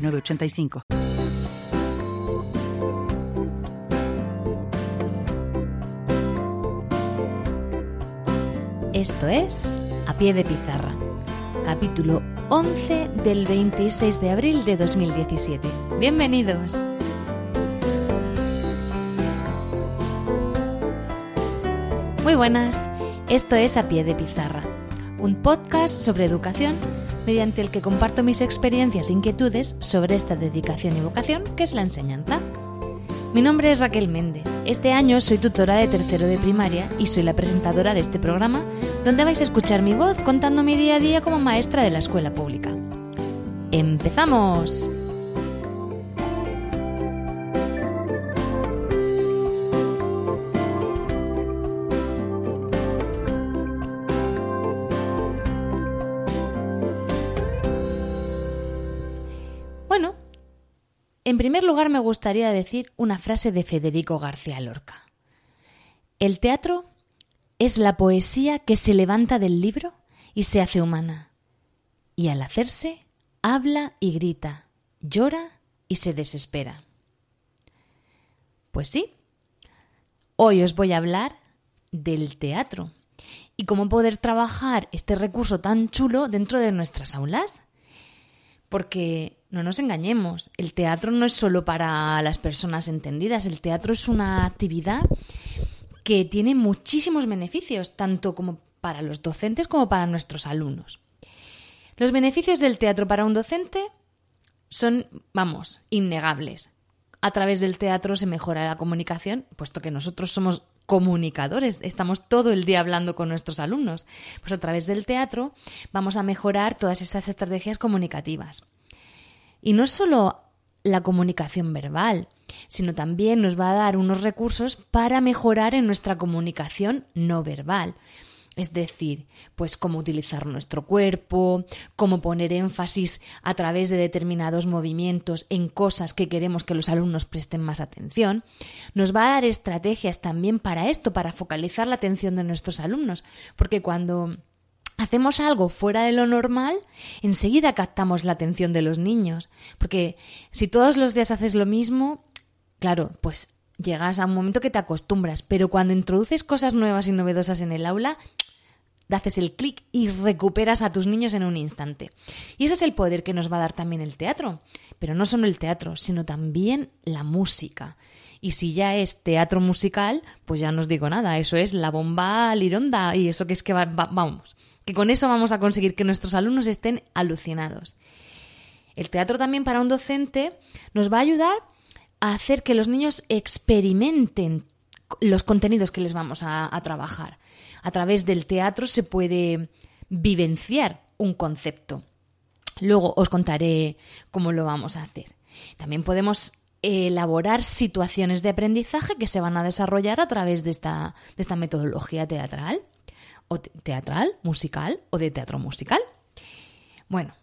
[0.00, 0.82] 985.
[8.92, 10.90] Esto es A Pie de Pizarra,
[11.64, 15.68] capítulo 11 del 26 de abril de 2017.
[15.98, 16.76] Bienvenidos.
[22.24, 22.90] Muy buenas,
[23.28, 24.62] esto es A Pie de Pizarra,
[25.18, 26.74] un podcast sobre educación
[27.30, 31.74] mediante el que comparto mis experiencias e inquietudes sobre esta dedicación y vocación que es
[31.74, 32.40] la enseñanza.
[33.32, 34.42] Mi nombre es Raquel Méndez.
[34.64, 38.64] Este año soy tutora de tercero de primaria y soy la presentadora de este programa,
[39.04, 42.00] donde vais a escuchar mi voz contando mi día a día como maestra de la
[42.00, 42.74] escuela pública.
[43.70, 44.90] ¡Empezamos!
[61.30, 65.06] En primer lugar, me gustaría decir una frase de Federico García Lorca.
[66.18, 66.86] El teatro
[67.60, 69.94] es la poesía que se levanta del libro
[70.34, 71.30] y se hace humana.
[72.16, 73.06] Y al hacerse,
[73.42, 74.66] habla y grita,
[75.02, 76.82] llora y se desespera.
[78.72, 79.14] Pues sí,
[80.34, 81.38] hoy os voy a hablar
[81.92, 82.90] del teatro
[83.56, 87.62] y cómo poder trabajar este recurso tan chulo dentro de nuestras aulas.
[88.70, 93.92] Porque no nos engañemos, el teatro no es solo para las personas entendidas, el teatro
[93.92, 95.02] es una actividad
[96.04, 101.00] que tiene muchísimos beneficios, tanto como para los docentes como para nuestros alumnos.
[101.96, 103.82] Los beneficios del teatro para un docente
[104.70, 106.70] son, vamos, innegables.
[107.20, 112.50] A través del teatro se mejora la comunicación, puesto que nosotros somos comunicadores, estamos todo
[112.50, 114.06] el día hablando con nuestros alumnos.
[114.40, 115.54] Pues a través del teatro
[115.92, 118.66] vamos a mejorar todas estas estrategias comunicativas.
[119.62, 120.40] Y no solo
[120.82, 122.26] la comunicación verbal,
[122.66, 127.94] sino también nos va a dar unos recursos para mejorar en nuestra comunicación no verbal.
[128.56, 135.46] Es decir, pues cómo utilizar nuestro cuerpo, cómo poner énfasis a través de determinados movimientos
[135.50, 138.42] en cosas que queremos que los alumnos presten más atención.
[138.92, 143.24] Nos va a dar estrategias también para esto, para focalizar la atención de nuestros alumnos,
[143.54, 144.36] porque cuando
[144.96, 146.76] hacemos algo fuera de lo normal,
[147.22, 149.48] enseguida captamos la atención de los niños.
[149.78, 150.16] Porque
[150.50, 152.24] si todos los días haces lo mismo,
[152.78, 157.12] claro, pues llegas a un momento que te acostumbras, pero cuando introduces cosas nuevas y
[157.12, 158.18] novedosas en el aula,
[159.16, 162.10] haces el clic y recuperas a tus niños en un instante.
[162.58, 164.60] Y ese es el poder que nos va a dar también el teatro.
[164.98, 167.96] Pero no solo el teatro, sino también la música.
[168.40, 171.38] Y si ya es teatro musical, pues ya no os digo nada.
[171.38, 175.52] Eso es la bomba lironda y eso que es que vamos que con eso vamos
[175.52, 177.96] a conseguir que nuestros alumnos estén alucinados.
[178.96, 180.52] El teatro también para un docente
[180.94, 181.56] nos va a ayudar
[182.20, 184.66] a hacer que los niños experimenten
[185.20, 187.38] los contenidos que les vamos a, trabajar.
[187.82, 189.70] A través del teatro se puede
[190.08, 192.02] vivenciar un concepto.
[192.80, 193.96] Luego os contaré
[194.30, 195.34] cómo lo vamos a hacer.
[195.76, 196.52] También podemos
[196.82, 201.56] elaborar situaciones de aprendizaje que se van a desarrollar a través de esta, de esta
[201.56, 202.80] metodología teatral
[203.48, 206.00] o teatral, musical o de teatro musical.
[207.08, 207.34] Bueno,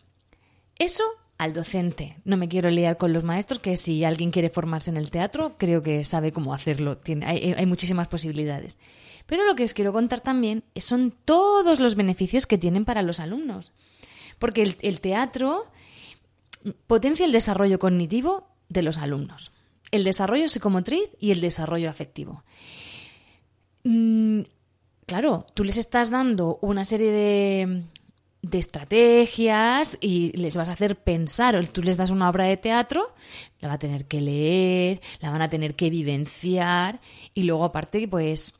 [0.79, 1.03] eso
[1.37, 2.17] al docente.
[2.23, 5.55] No me quiero liar con los maestros, que si alguien quiere formarse en el teatro,
[5.57, 6.97] creo que sabe cómo hacerlo.
[6.97, 8.77] Tiene, hay, muchísimas posibilidades.
[9.27, 13.19] Pero lo que os quiero contar también son todos los beneficios que tienen para los
[13.19, 13.73] alumnos.
[14.39, 15.67] Porque el, teatro
[16.87, 19.51] potencia el desarrollo cognitivo de los alumnos,
[19.91, 22.43] el desarrollo psicomotriz y el desarrollo afectivo.
[23.83, 24.41] Mm,
[25.05, 27.83] claro, tú les estás dando una serie de,
[28.57, 33.13] estrategias y les vas a hacer pensar, o tú les das una obra de teatro,
[33.59, 37.01] la va a tener que leer, la van a tener que vivenciar
[37.33, 38.53] y luego aparte pues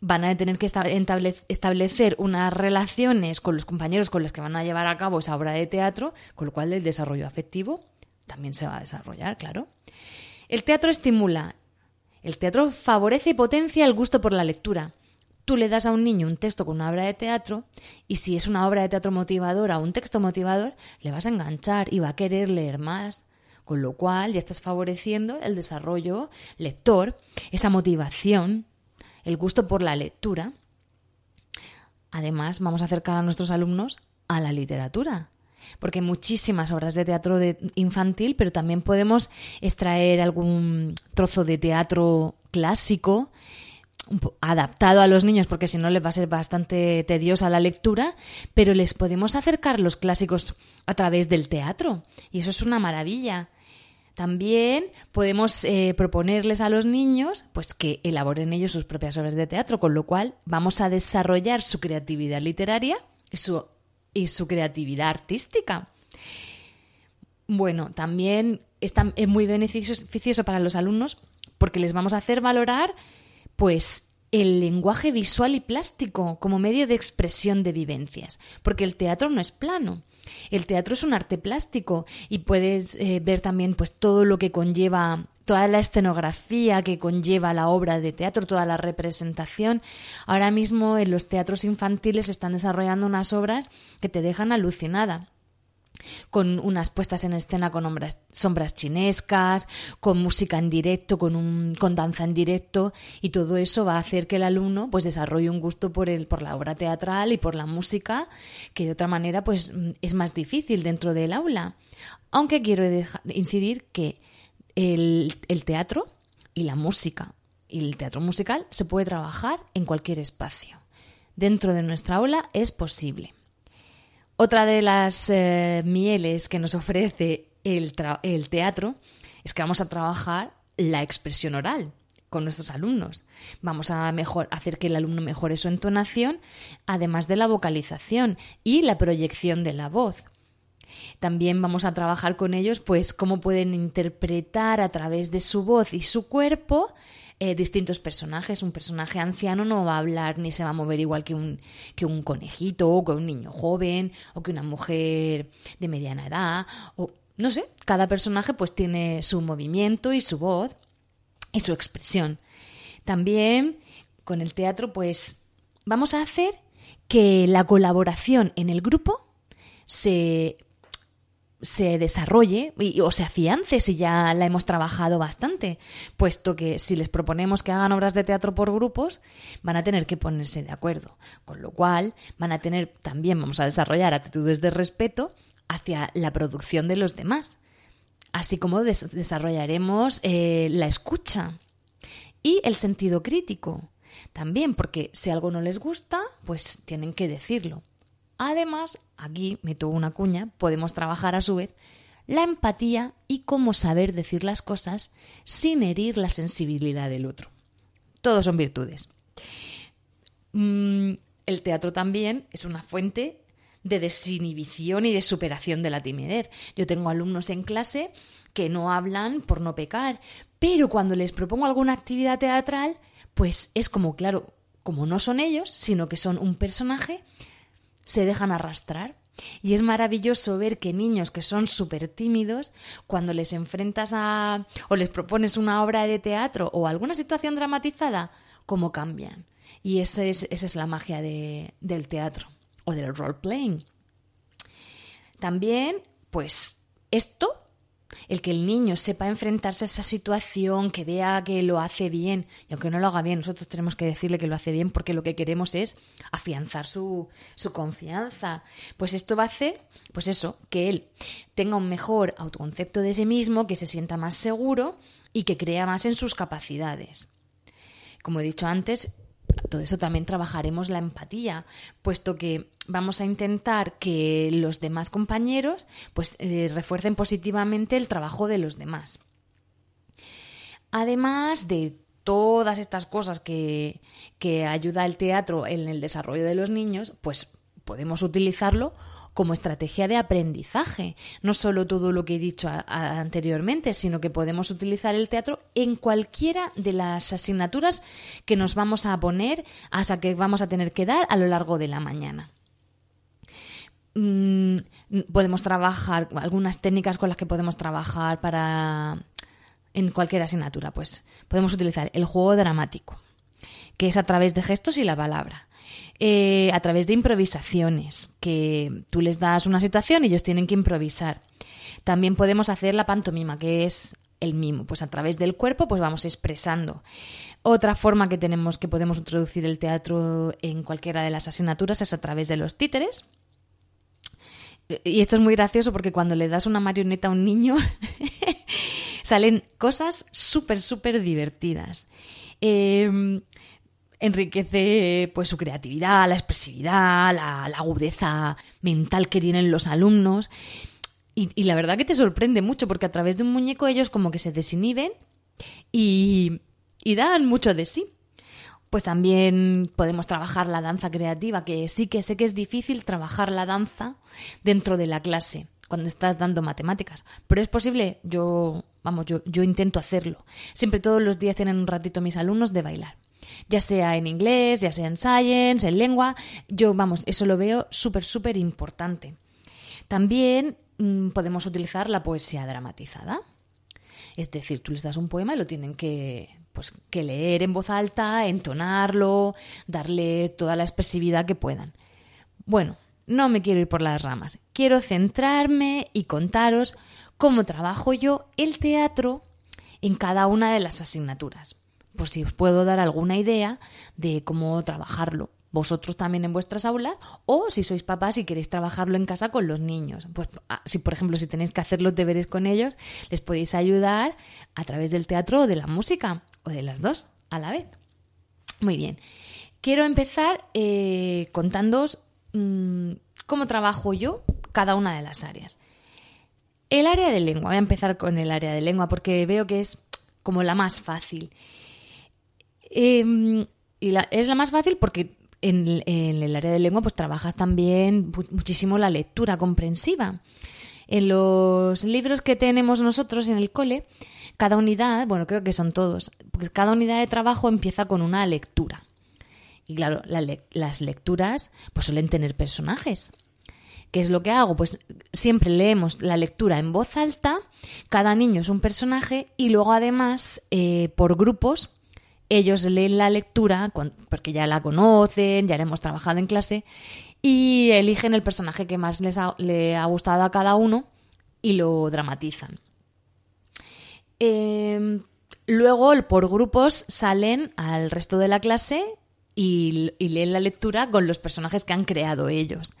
[0.00, 4.64] van a tener que establecer unas relaciones con los compañeros con los que van a
[4.64, 7.80] llevar a cabo esa obra de teatro, con lo cual el desarrollo afectivo
[8.26, 9.68] también se va a desarrollar, claro.
[10.48, 11.56] El teatro estimula,
[12.22, 14.92] el teatro favorece y potencia el gusto por la lectura
[15.48, 17.64] tú le das a un niño un texto con una obra de teatro
[18.06, 21.30] y si es una obra de teatro motivadora o un texto motivador, le vas a
[21.30, 23.22] enganchar y va a querer leer más.
[23.64, 26.28] con lo cual ya estás favoreciendo el desarrollo
[26.58, 27.16] lector,
[27.50, 28.66] esa motivación,
[29.28, 30.52] el gusto por la lectura.
[32.10, 35.28] Además, vamos a acercar a nuestros alumnos a la literatura,
[35.78, 37.38] porque hay muchísimas obras de teatro
[37.74, 39.30] infantil, pero también podemos
[39.60, 43.30] extraer algún trozo de teatro clásico
[44.40, 48.16] adaptado a los niños porque si no les va a ser bastante tediosa la lectura,
[48.54, 50.54] pero les podemos acercar los clásicos
[50.86, 53.50] a través del teatro y eso es una maravilla.
[54.18, 59.46] También podemos eh, proponerles a los niños pues que elaboren ellos sus propias obras de
[59.46, 62.98] teatro, con lo cual vamos a desarrollar su creatividad literaria
[63.30, 63.36] y
[64.26, 65.90] su, creatividad artística.
[67.46, 68.92] Bueno, también es
[69.28, 71.16] muy beneficioso para los alumnos
[71.56, 72.96] porque les vamos a hacer valorar
[73.54, 79.30] pues el lenguaje visual y plástico como medio de expresión de vivencias, porque el teatro
[79.30, 80.02] no es plano.
[80.50, 84.50] El teatro es un arte plástico y puedes eh, ver también pues todo lo que
[84.50, 89.80] conlleva toda la escenografía que conlleva la obra de teatro, toda la representación.
[90.26, 93.70] Ahora mismo en los teatros infantiles están desarrollando unas obras
[94.00, 95.30] que te dejan alucinada
[96.30, 97.98] con unas puestas en escena con
[98.30, 99.66] sombras chinescas,
[100.00, 103.98] con música en directo, con, un, con danza en directo, y todo eso va a
[103.98, 107.38] hacer que el alumno pues desarrolle un gusto por, el, por la obra teatral y
[107.38, 108.28] por la música,
[108.74, 109.72] que de otra manera pues
[110.02, 111.76] es más difícil dentro del aula.
[112.30, 112.84] Aunque quiero
[113.24, 114.20] incidir que
[114.74, 116.06] el, el teatro
[116.54, 117.34] y la música
[117.68, 120.78] y el teatro musical se puede trabajar en cualquier espacio.
[121.36, 123.34] Dentro de nuestra aula es posible.
[124.40, 127.92] Otra de las eh, mieles que nos ofrece el,
[128.48, 128.94] teatro
[129.42, 131.90] es que vamos a trabajar la expresión oral
[132.30, 133.24] con nuestros alumnos.
[133.62, 134.08] Vamos a
[134.52, 136.38] hacer que el alumno mejore su entonación,
[136.86, 140.22] además de la vocalización y la proyección de la voz.
[141.18, 145.92] También vamos a trabajar con ellos, pues, cómo pueden interpretar a través de su voz
[145.92, 146.94] y su cuerpo
[147.40, 148.62] eh, distintos personajes.
[148.62, 151.60] Un personaje anciano no va a hablar ni se va a mover igual que un,
[151.94, 156.66] que un conejito o que un niño joven o que una mujer de mediana edad
[156.96, 160.74] o no sé, cada personaje pues tiene su movimiento y su voz
[161.52, 162.38] y su expresión.
[163.04, 163.78] También
[164.24, 165.44] con el teatro pues
[165.86, 166.58] vamos a hacer
[167.06, 169.24] que la colaboración en el grupo
[169.86, 170.56] se
[171.60, 172.72] se desarrolle
[173.02, 175.78] o se afiance si ya la hemos trabajado bastante,
[176.16, 179.20] puesto que si les proponemos que hagan obras de teatro por grupos,
[179.62, 183.60] van a tener que ponerse de acuerdo, con lo cual van a tener también, vamos
[183.60, 185.32] a desarrollar actitudes de respeto
[185.66, 187.58] hacia la producción de los demás,
[188.32, 191.58] así como desarrollaremos eh, la escucha
[192.42, 193.90] y el sentido crítico.
[194.32, 197.82] También, porque si algo no les gusta, pues tienen que decirlo.
[198.38, 201.70] Además, aquí meto una cuña, podemos trabajar a su vez
[202.26, 205.10] la empatía y cómo saber decir las cosas
[205.44, 207.50] sin herir la sensibilidad del otro.
[208.20, 209.08] Todos son virtudes.
[210.52, 211.14] Mm,
[211.46, 213.40] el teatro también es una fuente
[213.82, 216.50] de desinhibición y de superación de la timidez.
[216.76, 218.12] Yo tengo alumnos en clase
[218.52, 220.20] que no hablan por no pecar,
[220.58, 222.98] pero cuando les propongo alguna actividad teatral,
[223.34, 224.52] pues es como, claro,
[224.82, 227.22] como no son ellos, sino que son un personaje,
[228.08, 229.16] se dejan arrastrar.
[229.62, 232.72] Y es maravilloso ver que niños que son súper tímidos,
[233.06, 238.32] cuando les enfrentas a o les propones una obra de teatro o alguna situación dramatizada,
[238.64, 239.44] cómo cambian.
[239.82, 242.48] Y esa es, esa es la magia de, del teatro
[242.84, 243.84] o del role playing.
[245.38, 247.57] También, pues, esto
[248.28, 252.46] el que el niño sepa enfrentarse a esa situación, que vea que lo hace bien,
[252.68, 255.14] y aunque no lo haga bien, nosotros tenemos que decirle que lo hace bien porque
[255.14, 255.96] lo que queremos es
[256.30, 258.62] afianzar su, su confianza.
[258.96, 259.82] Pues esto va a hacer,
[260.12, 261.08] pues eso, que él
[261.54, 264.98] tenga un mejor autoconcepto de sí mismo, que se sienta más seguro
[265.32, 267.28] y que crea más en sus capacidades.
[268.22, 269.14] Como he dicho antes,
[269.70, 271.64] todo eso también trabajaremos la empatía,
[272.02, 278.48] puesto que vamos a intentar que los demás compañeros pues eh, refuercen positivamente el trabajo
[278.48, 279.20] de los demás.
[280.90, 284.00] Además de todas estas cosas que,
[284.38, 287.52] que ayuda el teatro en el desarrollo de los niños, pues
[287.84, 288.92] podemos utilizarlo
[289.38, 291.14] como estrategia de aprendizaje.
[291.42, 295.94] No solo todo lo que he dicho anteriormente, sino que podemos utilizar el teatro en
[295.94, 298.02] cualquiera de las asignaturas
[298.44, 301.78] que nos vamos a poner, hasta que vamos a tener que dar a lo largo
[301.78, 302.50] de la mañana.
[304.14, 304.78] Mm,
[305.32, 309.18] podemos trabajar, algunas técnicas con las que podemos trabajar para
[309.94, 313.20] en cualquier asignatura, pues podemos utilizar el juego dramático,
[313.96, 315.68] que es a través de gestos y la palabra.
[316.20, 320.74] Eh, a través de improvisaciones, que tú les das una situación y ellos tienen que
[320.74, 321.40] improvisar.
[322.04, 326.00] También podemos hacer la pantomima, que es el mimo, pues a través del cuerpo pues
[326.00, 327.02] vamos expresando.
[327.62, 332.12] Otra forma que tenemos que podemos introducir el teatro en cualquiera de las asignaturas es
[332.12, 333.24] a través de los títeres.
[335.04, 337.76] Y esto es muy gracioso porque cuando le das una marioneta a un niño
[339.22, 342.06] salen cosas súper, súper divertidas.
[342.62, 343.42] Em,
[344.18, 350.50] enriquece pues su creatividad, la expresividad, la, agudeza mental que tienen los alumnos.
[351.34, 354.32] Y, la verdad que te sorprende mucho porque a través de un muñeco ellos como
[354.32, 355.12] que se desinhiben
[355.92, 356.62] y,
[357.04, 358.06] y dan mucho de sí.
[358.90, 363.52] Pues también podemos trabajar la danza creativa, que sí que sé que es difícil trabajar
[363.52, 364.16] la danza
[364.62, 367.24] dentro de la clase cuando estás dando matemáticas.
[367.46, 370.44] Pero es posible, yo, vamos, yo, yo intento hacerlo.
[370.74, 373.16] Siempre todos los días tienen un ratito mis alumnos de bailar.
[373.68, 376.34] Ya sea en inglés, ya sea en science, en lengua.
[376.68, 379.36] Yo, vamos, eso lo veo súper, súper importante.
[380.06, 383.40] También Mm, podemos utilizar la poesía dramatizada.
[384.36, 387.72] Es decir, tú les das un poema y lo tienen que, pues, que leer en
[387.72, 389.56] voz alta, entonarlo,
[389.88, 391.92] darle toda la expresividad que puedan.
[392.66, 394.60] Bueno, no me quiero ir por las ramas.
[394.72, 396.96] Quiero centrarme y contaros
[397.36, 399.42] cómo trabajo yo el teatro
[400.02, 401.74] en cada una de las asignaturas.
[402.14, 403.80] Por si os puedo dar alguna idea
[404.16, 409.16] de cómo trabajarlo vosotros también en vuestras aulas o si sois papás y queréis trabajarlo
[409.16, 410.26] en casa con los niños.
[410.32, 412.96] Pues ah, si por ejemplo si tenéis que hacer los deberes con ellos,
[413.30, 414.36] les podéis ayudar
[414.74, 417.86] a través del teatro o de la música de las dos a la vez.
[418.80, 419.16] Muy bien.
[419.80, 422.18] Quiero empezar eh, contándoos
[422.52, 423.12] mm,
[423.46, 425.78] cómo trabajo yo cada una de las áreas.
[426.90, 429.80] El área de lengua, voy a empezar con el área de lengua porque veo que
[429.80, 429.98] es
[430.42, 431.50] como la más fácil.
[432.90, 433.64] Em,
[434.00, 438.98] y es la más fácil porque en, el área de lengua pues trabajas también muchísimo
[438.98, 440.40] la lectura comprensiva.
[441.06, 444.04] En los libros que tenemos nosotros en el cole,
[444.58, 448.44] cada unidad, bueno, creo que son todos, pues cada unidad de trabajo empieza con una
[448.44, 449.04] lectura.
[449.86, 453.32] Y claro, las lecturas pues suelen tener personajes.
[454.10, 454.76] ¿Qué es lo que hago?
[454.76, 454.98] Pues
[455.32, 457.58] siempre leemos la lectura en voz alta,
[458.08, 461.90] cada niño es un personaje y luego además eh, por grupos
[462.48, 463.92] ellos leen la lectura
[464.28, 466.84] porque ya la conocen, ya la hemos trabajado en clase
[467.42, 471.06] y eligen el personaje que más les ha, le ha gustado a cada uno
[471.62, 472.80] y lo dramatizan.
[474.38, 475.22] Em,
[475.66, 479.18] luego, por grupos, salen al resto de la clase
[479.60, 482.92] y, leen la lectura con los personajes que han creado ellos.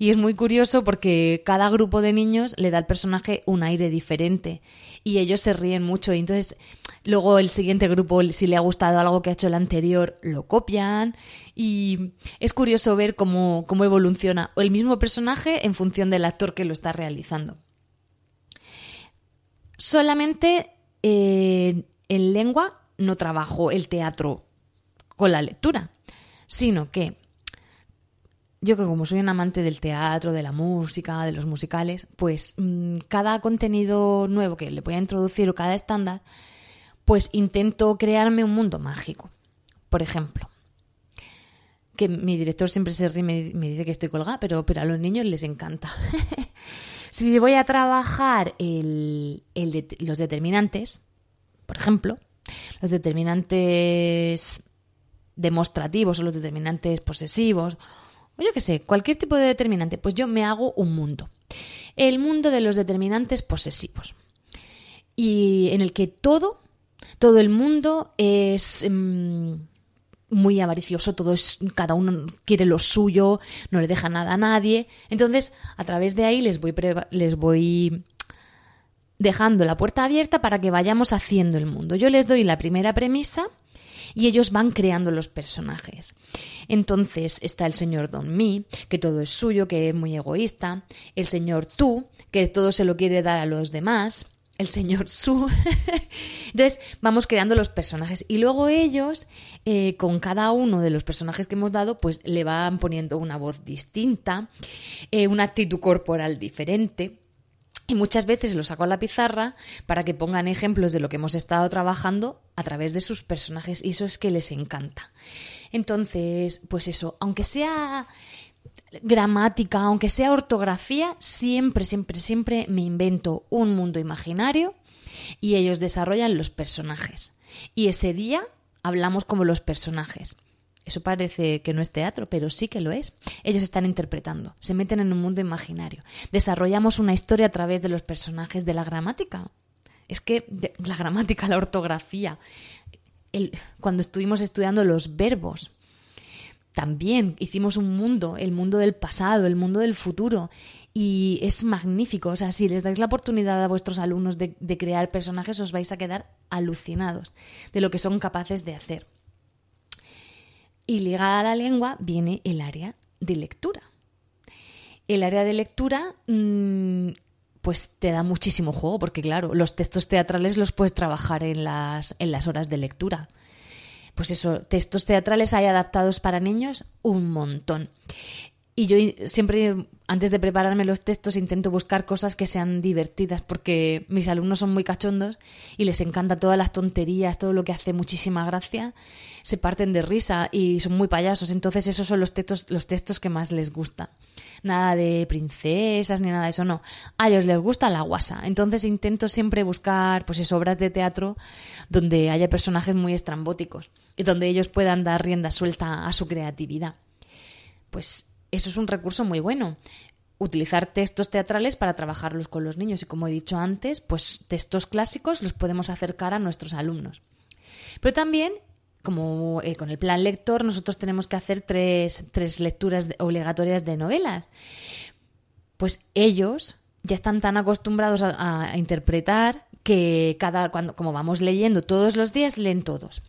[0.00, 3.90] Y es muy curioso porque cada grupo de niños le da al personaje un aire
[3.90, 4.60] diferente
[5.04, 6.12] y ellos se ríen mucho.
[6.12, 6.56] Y entonces,
[7.04, 10.48] luego el siguiente grupo, si le ha gustado algo que ha hecho el anterior, lo
[10.48, 11.14] copian.
[11.54, 16.64] Y es curioso ver cómo, cómo evoluciona el mismo personaje en función del actor que
[16.64, 17.56] lo está realizando.
[19.78, 24.44] Solamente en lengua no trabajo el teatro
[25.16, 25.90] con la lectura
[26.46, 27.16] sino que
[28.60, 32.54] yo que como soy un amante del teatro, de la música, de los musicales, pues
[32.58, 36.22] mm, cada contenido nuevo que le voy a introducir o cada estándar,
[37.04, 39.30] pues intento crearme un mundo mágico.
[39.88, 40.50] Por ejemplo,
[41.96, 44.84] que mi director siempre se ríe y me, dice que estoy colgada, pero, pero a
[44.84, 45.90] los niños les encanta.
[47.10, 51.00] si voy a trabajar los determinantes,
[51.66, 52.18] por ejemplo,
[52.80, 54.62] los determinantes
[55.36, 57.76] demostrativos o los determinantes posesivos,
[58.36, 61.30] o yo qué sé, cualquier tipo de determinante, pues yo me hago un mundo.
[61.96, 64.14] El mundo de los determinantes posesivos.
[65.16, 66.58] Y en el que todo,
[67.18, 69.54] todo el mundo es mm,
[70.30, 74.86] muy avaricioso, todo es, cada uno quiere lo suyo, no le deja nada a nadie.
[75.08, 76.74] Entonces, a través de ahí les voy,
[77.10, 78.04] les voy
[79.18, 81.94] dejando la puerta abierta para que vayamos haciendo el mundo.
[81.96, 83.48] Yo les doy la primera premisa
[84.14, 86.14] y ellos van creando los personajes.
[86.68, 90.84] Entonces está el señor Don Mi, que todo es suyo, que es muy egoísta,
[91.16, 94.26] el señor Tú, que todo se lo quiere dar a los demás,
[94.60, 95.48] el señor Su.
[96.50, 99.26] Entonces vamos creando los personajes y luego ellos,
[99.64, 103.38] eh, con cada uno de los personajes que hemos dado, pues le van poniendo una
[103.38, 104.50] voz distinta,
[105.10, 107.16] eh, una actitud corporal diferente.
[107.86, 111.16] Y muchas veces los saco a la pizarra para que pongan ejemplos de lo que
[111.16, 115.10] hemos estado trabajando a través de sus personajes y eso es que les encanta.
[115.72, 118.06] Entonces, pues eso, aunque sea
[119.02, 124.74] gramática, aunque sea ortografía, siempre, siempre, siempre me invento un mundo imaginario
[125.40, 127.34] y ellos desarrollan los personajes.
[127.74, 128.42] Y ese día
[128.82, 130.36] hablamos como los personajes.
[130.84, 133.12] Eso parece que no es teatro, pero sí que lo es.
[133.44, 136.02] Ellos están interpretando, se meten en un mundo imaginario.
[136.32, 139.50] Desarrollamos una historia a través de los personajes de la gramática.
[140.08, 140.46] Es que
[140.78, 142.38] la gramática, la ortografía,
[143.78, 145.70] cuando estuvimos estudiando los verbos,
[146.72, 150.50] también hicimos un mundo, el mundo del pasado, el mundo del futuro,
[150.94, 152.30] y es magnífico.
[152.30, 155.90] O sea, si les dais la oportunidad a vuestros alumnos de, crear personajes, os vais
[155.90, 157.34] a quedar alucinados
[157.72, 159.06] de lo que son capaces de hacer.
[160.86, 163.82] Y ligada a la lengua viene el área de lectura.
[165.08, 167.08] El área de lectura, mm,
[167.62, 172.14] pues te da muchísimo juego, porque claro, los textos teatrales los puedes trabajar en las,
[172.20, 173.28] en las horas de lectura
[174.14, 177.90] pues eso, textos teatrales hay adaptados para niños un montón.
[178.80, 178.96] Y yo
[179.26, 184.60] siempre, antes de prepararme los textos, intento buscar cosas que sean divertidas, porque mis alumnos
[184.60, 185.38] son muy cachondos
[185.76, 188.94] y les encanta todas las tonterías, todo lo que hace muchísima gracia,
[189.42, 191.50] se parten de risa y son muy payasos.
[191.50, 194.12] Entonces esos son los textos, los textos que más les gusta.
[194.62, 196.80] Nada de princesas ni nada de eso, no.
[197.18, 198.40] A ellos les gusta la guasa.
[198.44, 201.36] Entonces intento siempre buscar pues obras de teatro
[201.90, 206.94] donde haya personajes muy estrambóticos y donde ellos puedan dar rienda suelta a su creatividad.
[207.90, 209.76] Pues eso es un recurso muy bueno.
[210.38, 214.86] Utilizar textos teatrales para trabajarlos con los niños y como he dicho antes, pues textos
[214.86, 217.22] clásicos los podemos acercar a nuestros alumnos.
[218.00, 218.52] Pero también
[219.02, 223.96] como eh, con el plan lector, nosotros tenemos que hacer tres, tres, lecturas obligatorias de
[223.96, 224.48] novelas.
[225.76, 231.82] Pues ellos ya están tan acostumbrados a, a, interpretar que cada cuando como vamos leyendo
[231.82, 233.22] todos los días leen todos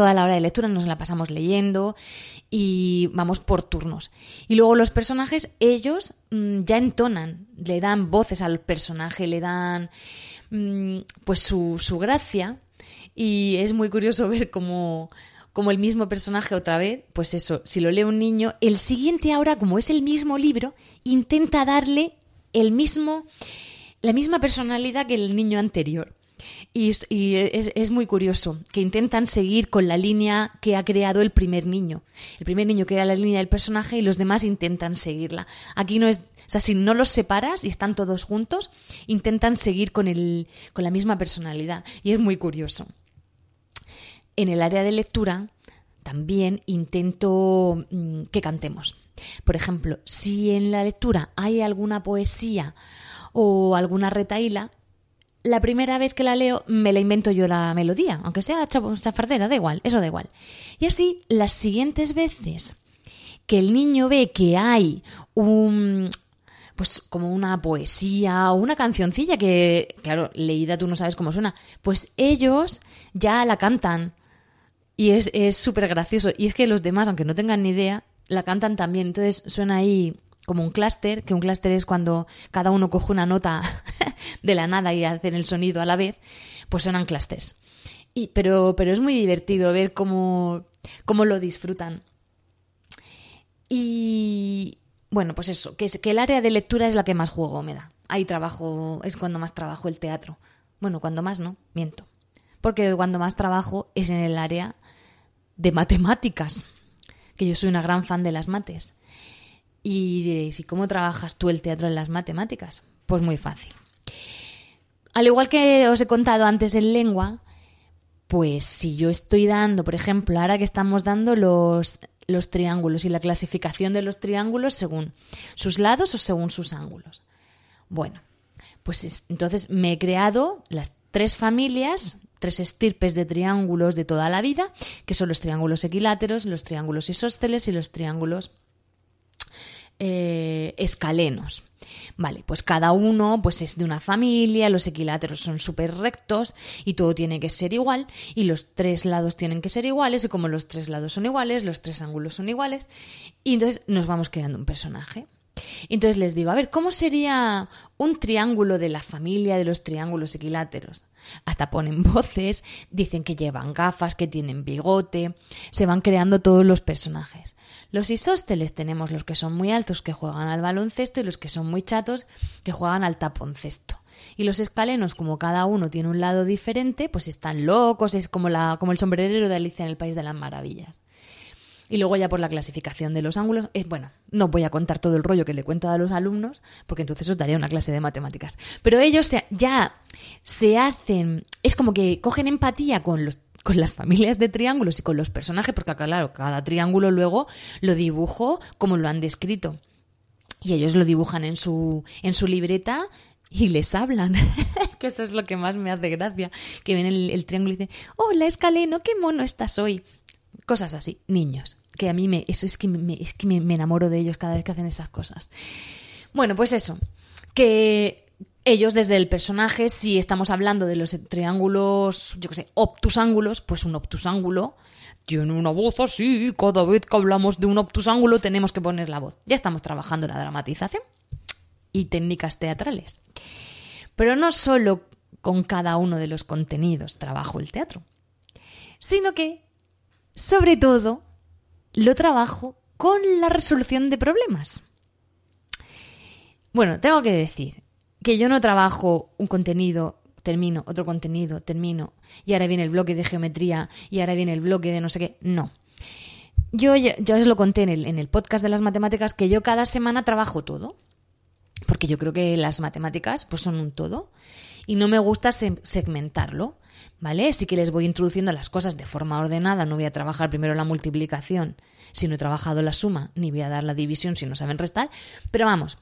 [0.00, 1.94] toda la hora de lectura nos la pasamos leyendo
[2.48, 4.10] y vamos por turnos.
[4.48, 9.90] Y luego los personajes, ellos mm, ya entonan, le dan voces al personaje, le dan
[10.48, 12.58] mm, pues su, su, gracia
[13.14, 15.10] y es muy curioso ver cómo,
[15.52, 19.34] como el mismo personaje otra vez, pues eso, si lo lee un niño, el siguiente
[19.34, 22.14] ahora, como es el mismo libro, intenta darle
[22.54, 23.26] el mismo,
[24.00, 26.14] la misma personalidad que el niño anterior.
[26.72, 26.90] Y,
[27.36, 32.02] es, muy curioso que intentan seguir con la línea que ha creado el primer niño.
[32.38, 35.46] El primer niño crea la línea del personaje y los demás intentan seguirla.
[35.74, 38.70] Aquí no es, o sea, si no los separas y están todos juntos,
[39.06, 41.84] intentan seguir con, el, con la misma personalidad.
[42.02, 42.86] Y es muy curioso.
[44.36, 45.48] En el área de lectura
[46.02, 48.96] también intento mm, que cantemos.
[49.44, 52.74] Por ejemplo, si en la lectura hay alguna poesía
[53.32, 54.70] o alguna retaíla,
[55.42, 59.48] la primera vez que la leo me la invento yo la melodía, aunque sea chafardera,
[59.48, 60.28] da igual, eso da igual.
[60.78, 62.76] Y así, las siguientes veces
[63.46, 65.02] que el niño ve que hay
[65.34, 66.10] un
[66.76, 71.54] pues como una poesía o una cancioncilla que, claro, leída tú no sabes cómo suena,
[71.82, 72.80] pues ellos
[73.12, 74.14] ya la cantan.
[74.96, 76.30] Y es súper gracioso.
[76.38, 79.08] Y es que los demás, aunque no tengan ni idea, la cantan también.
[79.08, 80.14] Entonces suena ahí
[80.50, 83.62] como un clúster, que un clúster es cuando cada uno coge una nota
[84.42, 86.18] de la nada y hacen el sonido a la vez,
[86.68, 87.54] pues suenan clústers.
[88.14, 90.64] Y, pero, pero es muy divertido ver cómo,
[91.04, 92.02] cómo lo disfrutan.
[93.68, 97.62] Y bueno, pues eso, que, que el área de lectura es la que más juego
[97.62, 97.92] me da.
[98.08, 100.36] Ahí trabajo, es cuando más trabajo el teatro.
[100.80, 102.08] Bueno, cuando más no, miento.
[102.60, 104.74] Porque cuando más trabajo es en el área
[105.54, 106.64] de matemáticas,
[107.36, 108.94] que yo soy una gran fan de las mates.
[109.82, 112.82] Y diréis, ¿y cómo trabajas tú el teatro en las matemáticas?
[113.06, 113.72] Pues muy fácil.
[115.12, 117.42] Al igual que os he contado antes en lengua,
[118.26, 123.08] pues si yo estoy dando, por ejemplo, ahora que estamos dando los, los triángulos y
[123.08, 125.12] la clasificación de los triángulos según
[125.56, 127.22] sus lados o según sus ángulos.
[127.88, 128.20] Bueno,
[128.82, 134.42] pues entonces me he creado las tres familias, tres estirpes de triángulos de toda la
[134.42, 134.72] vida,
[135.06, 138.52] que son los triángulos equiláteros, los triángulos isósceles y los triángulos
[140.00, 141.62] eh, escalenos.
[142.16, 146.94] Vale, pues cada uno pues es de una familia, los equiláteros son súper rectos y
[146.94, 150.48] todo tiene que ser igual y los tres lados tienen que ser iguales y como
[150.48, 152.88] los tres lados son iguales, los tres ángulos son iguales
[153.44, 155.26] y entonces nos vamos creando un personaje.
[155.88, 160.34] Entonces les digo, a ver, ¿cómo sería un triángulo de la familia de los triángulos
[160.34, 161.04] equiláteros?
[161.44, 165.34] Hasta ponen voces, dicen que llevan gafas, que tienen bigote,
[165.70, 167.56] se van creando todos los personajes.
[167.90, 171.48] Los isósteles tenemos los que son muy altos que juegan al baloncesto y los que
[171.48, 172.26] son muy chatos
[172.62, 174.00] que juegan al taponcesto.
[174.36, 178.48] Y los escalenos, como cada uno tiene un lado diferente, pues están locos, es como,
[178.78, 181.00] como el sombrerero de Alicia en el País de las Maravillas.
[181.90, 185.00] Y luego ya por la clasificación de los ángulos, eh, bueno, no voy a contar
[185.00, 187.90] todo el rollo que le cuento a los alumnos, porque entonces os daría una clase
[187.90, 188.56] de matemáticas.
[188.82, 189.94] Pero ellos ya
[190.44, 195.02] se hacen, es como que cogen empatía con los, con las familias de triángulos y
[195.02, 197.48] con los personajes, porque claro, cada triángulo luego
[197.80, 199.80] lo dibujo como lo han descrito.
[200.62, 203.08] Y ellos lo dibujan en su, en su libreta
[203.50, 204.34] y les hablan.
[205.00, 206.52] que eso es lo que más me hace gracia.
[206.84, 210.04] Que ven el, triángulo y dicen, hola escaleno, qué mono estás hoy.
[210.70, 211.78] Cosas así, niños.
[211.98, 214.54] Que a mí me, eso es que me, es que me enamoro de ellos cada
[214.54, 215.50] vez que hacen esas cosas.
[216.32, 216.96] Bueno, pues eso.
[217.54, 218.28] Que
[218.64, 223.82] ellos desde el personaje, si estamos hablando de los triángulos, yo qué sé, obtusángulos, pues
[223.82, 224.76] un obtusángulo
[225.26, 229.18] tiene una voz así, cada vez que hablamos de un obtusángulo tenemos que poner la
[229.18, 229.38] voz.
[229.46, 231.02] Ya estamos trabajando la dramatización
[231.90, 233.20] y técnicas teatrales.
[234.14, 235.00] Pero no solo
[235.40, 238.04] con cada uno de los contenidos trabajo el teatro,
[239.00, 239.64] sino que,
[240.34, 241.22] sobre todo,
[241.92, 244.84] lo trabajo con la resolución de problemas.
[246.72, 247.82] Bueno, tengo que decir
[248.22, 252.12] que yo no trabajo un contenido, termino, otro contenido, termino,
[252.44, 255.18] y ahora viene el bloque de geometría, y ahora viene el bloque de no sé
[255.18, 255.38] qué.
[255.40, 255.72] No.
[256.72, 259.62] Yo ya, os lo conté en el, en el podcast de las matemáticas que yo
[259.62, 260.96] cada semana trabajo todo
[261.86, 264.30] porque yo creo que las matemáticas pues son un todo
[264.86, 266.76] y no me gusta segmentarlo,
[267.20, 267.52] ¿vale?
[267.52, 270.74] Sí que les voy introduciendo las cosas de forma ordenada, no voy a trabajar primero
[270.74, 271.76] la multiplicación
[272.12, 274.78] si no he trabajado la suma, ni voy a dar la división si no saben
[274.78, 275.10] restar,
[275.50, 275.96] pero vamos,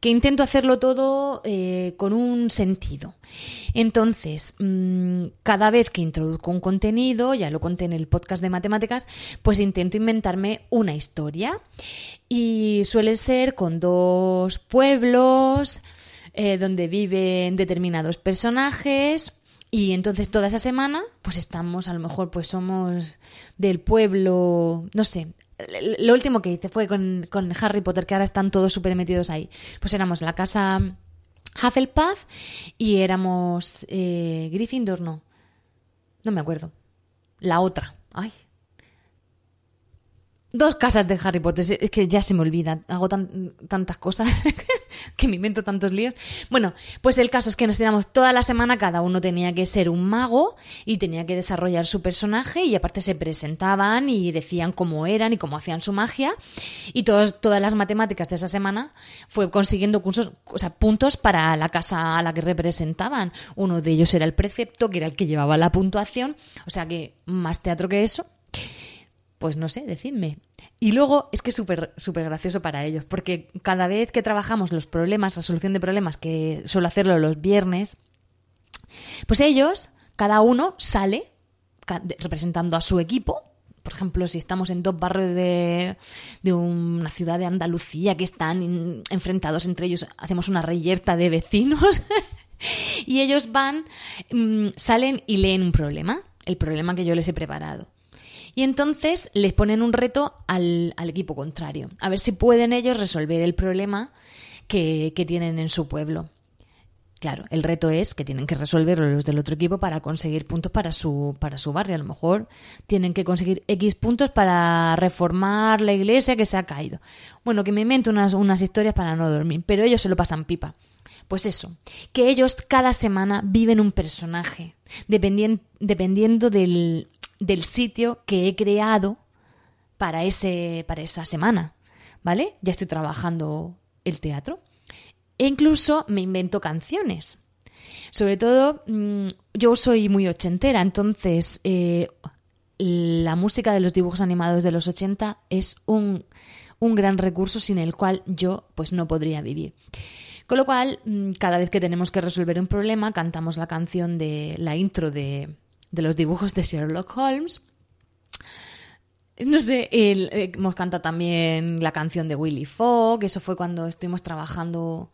[0.00, 3.14] que intento hacerlo todo eh, con un sentido.
[3.74, 8.50] Entonces, mm, cada vez que introduzco un contenido, ya lo conté en el podcast de
[8.50, 9.06] matemáticas,
[9.42, 11.58] pues intento inventarme una historia.
[12.28, 15.82] Y suele ser con dos pueblos
[16.32, 19.39] eh, donde viven determinados personajes.
[19.70, 23.18] Y entonces toda esa semana, pues estamos, a lo mejor, pues somos
[23.56, 25.28] del pueblo, no sé,
[25.98, 27.28] lo último que hice fue con,
[27.60, 29.48] Harry Potter, que ahora están todos súper metidos ahí.
[29.80, 30.80] Pues éramos la casa
[31.62, 32.24] Hufflepuff
[32.78, 35.22] y éramos eh, Gryffindor, no.
[36.24, 36.72] No me acuerdo.
[37.38, 37.94] La otra.
[38.12, 38.32] Ay,
[40.52, 44.28] Dos casas de Harry Potter, es que ya se me olvida, hago tantas cosas
[45.16, 46.14] que me invento tantos líos.
[46.50, 49.64] Bueno, pues el caso es que nos tiramos toda la semana, cada uno tenía que
[49.64, 54.72] ser un mago y tenía que desarrollar su personaje y aparte se presentaban y decían
[54.72, 56.32] cómo eran y cómo hacían su magia
[56.92, 58.92] y todas las matemáticas de esa semana
[59.28, 63.32] fue consiguiendo cursos, o sea, puntos para la casa a la que representaban.
[63.54, 66.36] Uno de ellos era el precepto, que era el que llevaba la puntuación,
[66.66, 68.26] o sea que más teatro que eso.
[69.40, 70.36] Pues no sé, decidme.
[70.80, 74.70] Y luego es que es súper súper gracioso para ellos, porque cada vez que trabajamos
[74.70, 77.96] los problemas, la solución de problemas, que suelo hacerlo los viernes,
[79.26, 81.32] pues ellos, cada uno sale
[82.18, 83.42] representando a su equipo.
[83.82, 85.96] Por ejemplo, si estamos en dos barrios de,
[86.42, 92.02] de una ciudad de Andalucía que están enfrentados entre ellos, hacemos una reyerta de vecinos
[93.06, 93.86] y ellos van,
[94.30, 97.88] mm, salen y leen un problema, el problema que yo les he preparado.
[98.54, 103.42] Y entonces les ponen un reto al, equipo contrario, a ver si pueden ellos resolver
[103.42, 104.12] el problema
[104.66, 106.30] que, tienen en su pueblo.
[107.20, 110.72] Claro, el reto es que tienen que resolverlo los del otro equipo para conseguir puntos
[110.72, 111.94] para su, para su barrio.
[111.94, 112.48] A lo mejor
[112.86, 116.98] tienen que conseguir X puntos para reformar la iglesia que se ha caído.
[117.44, 120.46] Bueno, que me invento unas, unas historias para no dormir, pero ellos se lo pasan
[120.46, 120.74] pipa.
[121.28, 121.76] Pues eso,
[122.12, 124.74] que ellos cada semana viven un personaje,
[125.06, 127.08] dependiendo del,
[127.40, 129.18] del sitio que he creado
[129.96, 131.74] para, ese, para esa semana,
[132.22, 132.52] ¿vale?
[132.62, 134.60] Ya estoy trabajando el teatro.
[135.38, 137.38] E incluso me invento canciones.
[138.10, 142.08] Sobre todo, mm, yo soy muy ochentera, entonces eh,
[142.78, 146.24] la música de los dibujos animados de los 80 es un,
[146.78, 149.74] un, gran recurso sin el cual yo pues no podría vivir.
[150.46, 154.18] Con lo cual, mm, cada vez que tenemos que resolver un problema, cantamos la canción
[154.18, 155.56] de la intro de,
[155.90, 157.62] de los dibujos de Sherlock Holmes.
[159.38, 164.22] No sé, eh, hemos cantado también la canción de Willy Fogg, eso fue cuando estuvimos
[164.22, 165.10] trabajando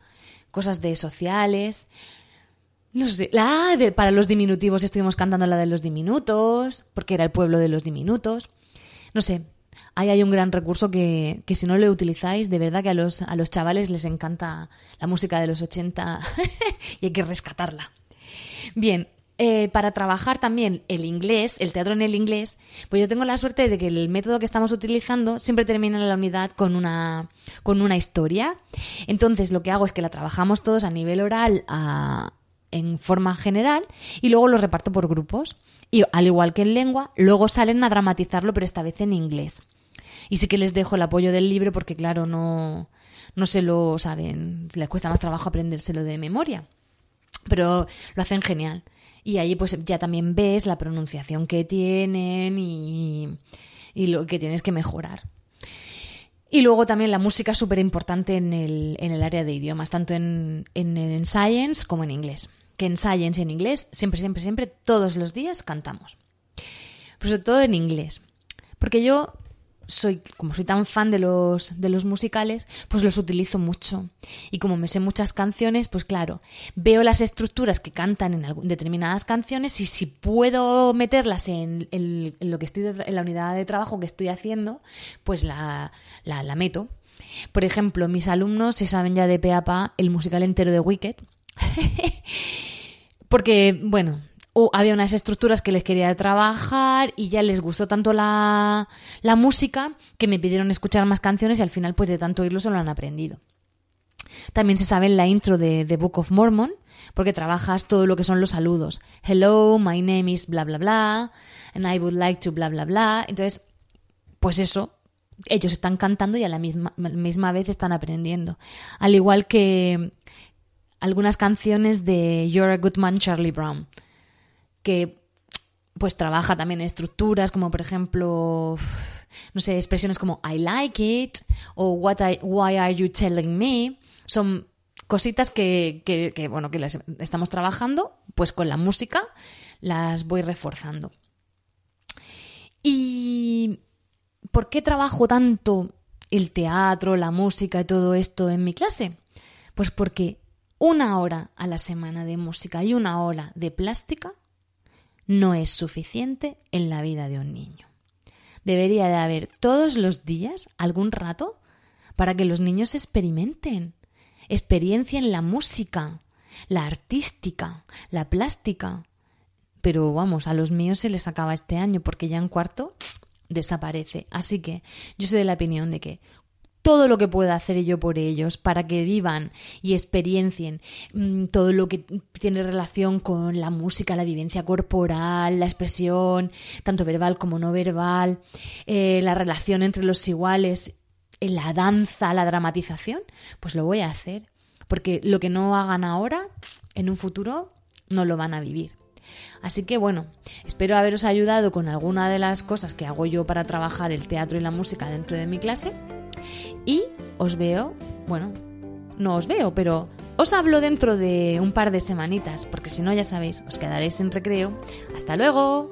[0.51, 1.87] cosas de sociales.
[2.93, 7.25] No sé, la de, para los diminutivos estuvimos cantando la de los diminutos, porque era
[7.25, 8.49] el pueblo de los diminutos.
[9.15, 9.43] No sé,
[9.95, 12.95] ahí hay un gran recurso que, que si no lo utilizáis, de verdad que a
[12.95, 16.21] los, a los chavales les encanta la música de los 80
[17.01, 17.93] y hay que rescatarla.
[18.75, 22.57] Bien, eh, para trabajar también el inglés, el teatro en el inglés,
[22.89, 26.09] pues yo tengo la suerte de que el método que estamos utilizando siempre termina en
[26.09, 27.29] la unidad con una,
[27.63, 28.57] con una historia.
[29.07, 31.67] Entonces lo que hago es que la trabajamos todos a nivel oral
[32.71, 33.85] en forma general
[34.23, 35.59] y luego lo reparto por grupos.
[35.91, 39.63] Y al igual que en lengua, luego salen a dramatizarlo, pero esta vez en inglés.
[40.31, 42.89] Y sí que les dejo el apoyo del libro porque, claro, no,
[43.35, 46.65] no se lo saben, les cuesta más trabajo aprendérselo de memoria.
[47.49, 48.83] Pero lo hacen genial
[49.27, 53.29] y ahí pues ya también ves la pronunciación que tienen y,
[53.93, 55.25] y lo que tienes que mejorar.
[56.49, 59.91] Y luego también la música es súper importante en el, en el, área de idiomas,
[59.91, 62.51] tanto en, en, en, Science como en inglés.
[62.77, 66.19] Que en Science y en inglés, siempre, siempre, siempre, todos los días cantamos.
[67.19, 68.23] Pero sobre todo en inglés.
[68.79, 69.33] Porque yo
[69.87, 74.09] soy, como soy tan fan de los, de los musicales, pues los utilizo mucho.
[74.51, 76.41] Y como me sé muchas canciones, pues claro,
[76.75, 81.89] veo las estructuras que cantan en determinadas canciones y si puedo meterlas en,
[82.41, 84.81] lo que estoy en la unidad de trabajo que estoy haciendo,
[85.25, 85.93] pues la,
[86.25, 86.89] la, la meto.
[87.53, 90.81] Por ejemplo, mis alumnos se saben ya de pe a pa el musical entero de
[90.81, 91.17] Wicked.
[93.29, 94.23] Porque, bueno,
[94.59, 98.89] o había unas estructuras que les quería trabajar y ya les gustó tanto la,
[99.21, 102.59] la, música que me pidieron escuchar más canciones y al final pues de tanto oírlo
[102.59, 103.39] se lo han aprendido.
[104.55, 106.73] También se sabe en la intro de The Book of Mormon
[107.13, 109.03] porque trabajas todo lo que son los saludos.
[109.23, 111.33] Hello, my name is bla bla bla
[111.75, 113.27] and I would like to bla bla bla.
[113.29, 113.61] Entonces,
[114.41, 114.95] pues eso,
[115.51, 118.59] ellos están cantando y a la misma, misma vez están aprendiendo.
[119.01, 120.13] Al igual que
[120.99, 123.87] algunas canciones de You're a Good Man, Charlie Brown
[124.87, 125.19] que
[125.99, 128.77] pues trabaja también estructuras como por ejemplo
[129.55, 131.39] no sé expresiones como I like it
[131.75, 134.69] o What Why are you telling me son
[135.09, 139.25] cositas que, que, bueno que las estamos trabajando pues con la música
[139.81, 141.11] las voy reforzando
[142.85, 143.81] y
[144.53, 145.97] ¿por qué trabajo tanto
[146.31, 149.17] el teatro la música y todo esto en mi clase?
[149.75, 150.39] pues porque
[150.79, 154.33] una hora a la semana de música y una hora de plástica
[155.27, 157.87] no es suficiente en la vida de un niño.
[158.65, 161.59] Debería de haber todos los días algún rato
[162.17, 163.95] para que los niños experimenten,
[164.49, 166.23] experiencien la música,
[166.69, 169.05] la artística, la plástica.
[169.81, 172.97] Pero vamos, a los míos se les acaba este año porque ya en cuarto
[173.49, 174.27] desaparece.
[174.31, 174.83] Así que
[175.19, 176.21] yo soy de la opinión de que
[176.87, 179.51] todo lo que pueda hacer yo por ellos para que vivan
[179.83, 180.81] y experiencien
[181.15, 186.53] mm, todo lo que tiene relación con la música, la vivencia corporal, la expresión,
[186.85, 188.39] tanto verbal como no verbal,
[188.87, 190.95] eh, la relación entre los iguales,
[191.41, 193.21] eh, la danza, la dramatización,
[193.59, 194.47] pues lo voy a hacer.
[194.87, 196.47] Porque lo que no hagan ahora,
[196.95, 197.73] en un futuro,
[198.09, 198.93] no lo van a vivir.
[199.61, 200.27] Así que bueno,
[200.65, 204.57] espero haberos ayudado con alguna de las cosas que hago yo para trabajar el teatro
[204.57, 205.93] y la música dentro de mi clase.
[206.87, 207.05] Y
[207.37, 207.93] os veo,
[208.27, 208.53] bueno,
[209.19, 213.13] no os veo, pero os hablo dentro de un par de semanitas, porque si no,
[213.13, 214.73] ya sabéis, os quedaréis en recreo.
[215.15, 215.91] Hasta luego.